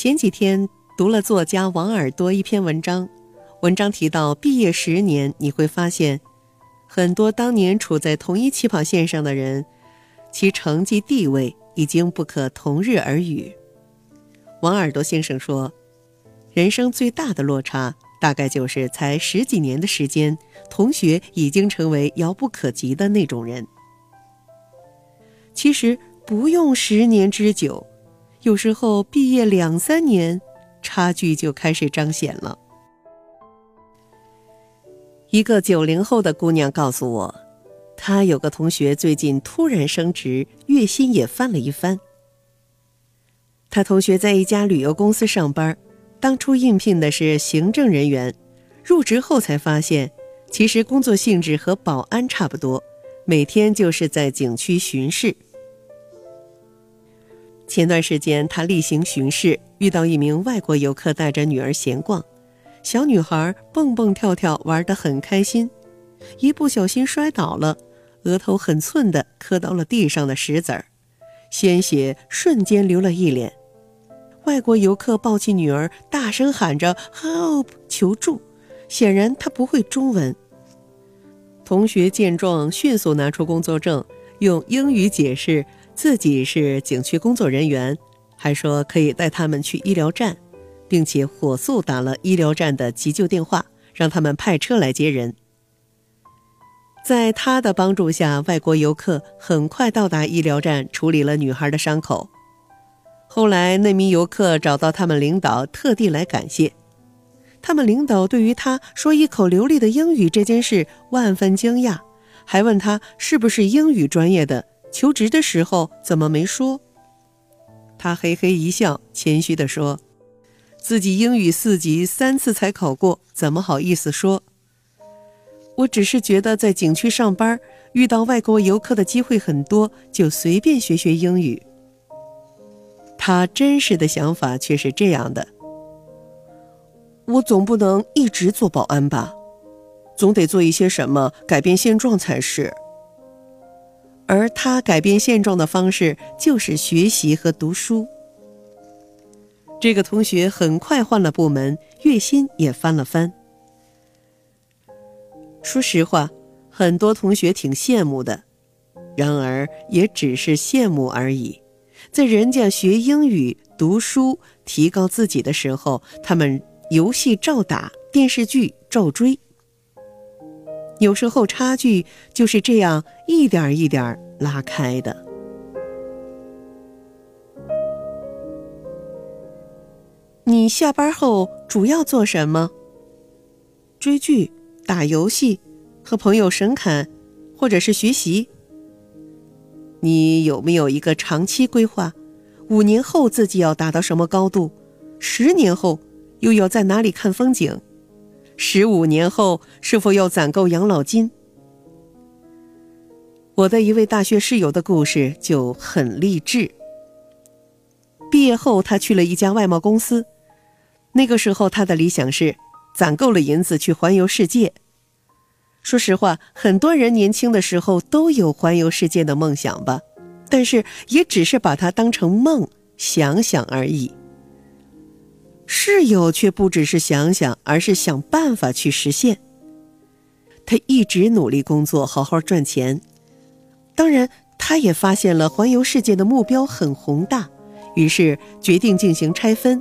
[0.00, 3.06] 前几天读了作家王尔多一篇文章，
[3.60, 6.22] 文章提到毕业十年，你会发现，
[6.88, 9.66] 很多当年处在同一起跑线上的人，
[10.32, 13.52] 其成绩地位已经不可同日而语。
[14.62, 15.70] 王尔多先生说，
[16.54, 20.38] 人生最大的落差，大概就是才十几年的时间，
[20.70, 23.66] 同学已经成为遥不可及的那种人。
[25.52, 27.86] 其实不用十年之久。
[28.42, 30.40] 有时候毕业两三年，
[30.80, 32.58] 差距就开始彰显了。
[35.28, 37.34] 一个九零后的姑娘告诉我，
[37.96, 42.00] 她有个同学最近突然升职，月薪也翻了一番。
[43.68, 45.76] 她同学在一家旅游公司上班，
[46.18, 48.34] 当初应聘的是行政人员，
[48.82, 50.10] 入职后才发现，
[50.50, 52.82] 其实工作性质和保安差不多，
[53.26, 55.36] 每天就是在景区巡视。
[57.70, 62.20] 前段时间，他例行巡视，遇到一名外国游客带着女儿闲逛，
[62.82, 65.70] 小女孩蹦蹦跳跳，玩得很开心，
[66.40, 67.76] 一不小心摔倒了，
[68.24, 70.86] 额头很寸的磕到了地上的石子儿，
[71.48, 73.52] 鲜血瞬间流了一脸。
[74.46, 78.42] 外国游客抱起女儿，大声喊着 “help” 求助，
[78.88, 80.34] 显然他不会中文。
[81.64, 84.04] 同学见状，迅速拿出工作证，
[84.40, 85.64] 用英语解释。
[85.94, 87.96] 自己是景区工作人员，
[88.36, 90.36] 还说可以带他们去医疗站，
[90.88, 95.34] 并且火速打了医疗站的急救电话，让他们派车来接人。
[97.04, 102.28] 在他的帮助下，外国游客很快到达医疗站，处理了女孩的伤口。
[103.26, 106.72] 后来，那名游客找到他们领导，特地来感谢。
[107.62, 111.98] 他们领导对于他说一口流利的英语这件事万分惊讶，
[112.44, 114.64] 还问他是不是英语专业的。
[114.92, 116.80] 求职的时候怎么没说？
[117.98, 120.00] 他嘿嘿一笑，谦虚地说
[120.80, 124.42] ：“自己英语四级三次才考过，怎么好意思说？
[125.76, 127.60] 我只是觉得在景区上班，
[127.92, 131.62] 遇到外国游客的机会很多，就随便学学英语。”
[133.18, 135.46] 他真实的想法却是这样的
[137.28, 139.34] ：“我总不能一直做保安吧，
[140.16, 142.72] 总得做一些什么改变现状才是。”
[144.30, 148.06] 而他改变现状的方式就是学习和读书。
[149.80, 153.32] 这个同学很快换了部门，月薪也翻了番。
[155.64, 156.30] 说实话，
[156.70, 158.44] 很多同学挺羡慕的，
[159.16, 161.60] 然而也只是羡慕而已。
[162.12, 169.36] 在人家学英语、读书、提高自己的时候，他们游戏照打，电视剧照追。
[171.00, 175.24] 有时候差距就是这样一点一点拉开的。
[180.44, 182.70] 你下班后主要做什么？
[183.98, 184.52] 追剧、
[184.84, 185.58] 打游戏、
[186.04, 187.08] 和朋友神侃，
[187.56, 188.48] 或者是学习？
[190.00, 192.12] 你有没有一个长期规划？
[192.68, 194.70] 五年后自己要达到什么高度？
[195.18, 195.98] 十年后
[196.40, 197.80] 又要在哪里看风景？
[198.62, 201.30] 十五年后是否要攒够养老金？
[203.54, 206.70] 我的一位大学室友的故事就很励志。
[208.30, 210.26] 毕业后，他去了一家外贸公司。
[211.12, 212.54] 那个时候，他的理想是
[212.94, 214.74] 攒够了银子去环游世界。
[215.82, 220.02] 说实话，很多人年轻的时候都有环游世界的梦想吧，
[220.50, 222.68] 但是也只是把它当成梦
[222.98, 224.12] 想想而已。
[225.72, 229.38] 室友却不只是想想，而是想办法去实现。
[230.66, 233.00] 他一直努力工作，好好赚钱。
[233.94, 237.48] 当然，他也发现了环游世界的目标很宏大，
[237.94, 239.80] 于是决定进行拆分，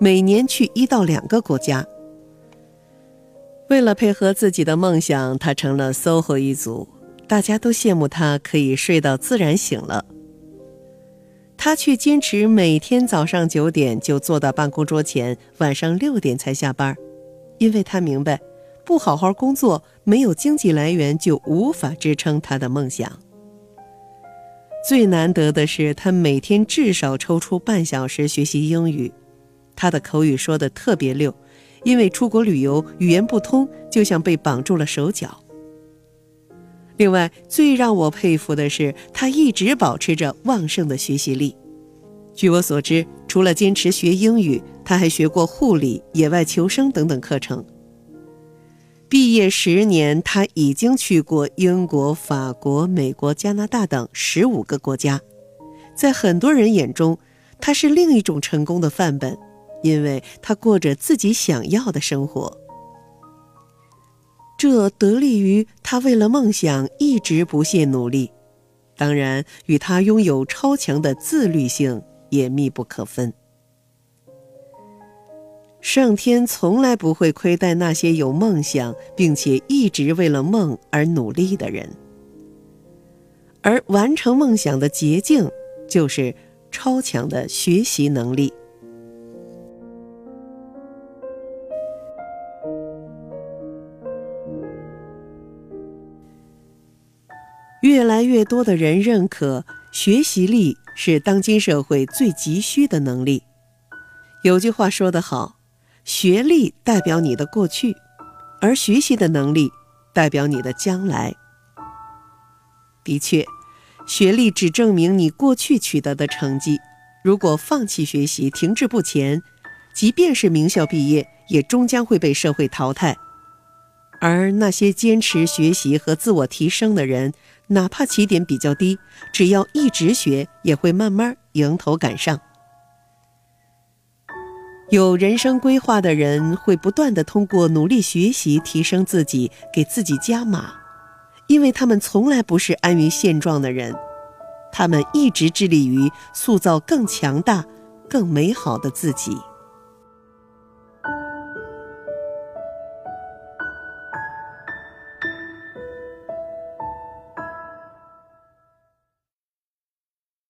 [0.00, 1.84] 每年去一到两个国家。
[3.68, 6.88] 为了配合自己的梦想，他成了 SOHO 一族，
[7.28, 10.06] 大家都羡慕他可以睡到自然醒了。
[11.60, 16.96] 他却坚持每天早上九点就坐到办公桌前，晚上六点才下班，
[17.58, 18.40] 因为他明白，
[18.84, 23.10] 不好好工作，没有经济来源就无法支撑他的梦想。
[24.88, 29.12] 最难得的是，他每天至少抽出半小时学习英语，
[29.74, 31.34] 他的口语说的特别溜，
[31.82, 35.36] 因为出国旅游语言不通，就像被绑住了手脚。
[36.98, 41.56] 另外，最让我佩服的是，他一直保持着旺盛的学习力。
[42.34, 47.64] 据我所知，除了坚持学英语，他还学过护理、野外求生等等课程。
[49.08, 55.20] 毕业十年，他已经去过英国、法国、美国、加拿大等十五个国家。
[55.94, 57.18] 在很多人眼中，
[57.60, 59.38] 他是另一种成功的范本，
[59.82, 62.56] 因为他过着自己想要的生活。
[64.58, 68.32] 这得力于他为了梦想一直不懈努力，
[68.96, 73.32] 当然与他拥有超强的自律性也密不可分。
[75.80, 81.88] 上天从来不会亏待那些有梦想并且一直为了梦而努力的人，
[83.62, 85.48] 而完成梦想的捷径
[85.88, 86.34] 就是
[86.72, 88.52] 超强的学习能力。
[97.88, 103.42] 越来越多的人认可学习力是当今社会最急需的能力。
[104.44, 105.56] 有句话说得好。
[106.04, 107.96] 学历代表你的过去，
[108.60, 109.70] 而学习的能力
[110.12, 111.34] 代表你的将来。
[113.04, 113.46] 的确，
[114.06, 116.78] 学历只证明你过去取得的成绩。
[117.24, 119.42] 如果放弃学习，停滞不前，
[119.94, 123.16] 即便是名校毕业，也终将会被社会淘汰。
[124.20, 127.34] 而那些坚持学习和自我提升的人，
[127.68, 128.98] 哪怕起点比较低，
[129.32, 132.40] 只要一直学，也会慢慢迎头赶上。
[134.90, 140.72] 有人生规划的人会不断的通过努力学习提升自己，给自己加码，
[141.46, 143.94] 因为他们从来不是安于现状的人，
[144.72, 147.66] 他们一直致力于塑造更强大、
[148.08, 149.36] 更美好的自己。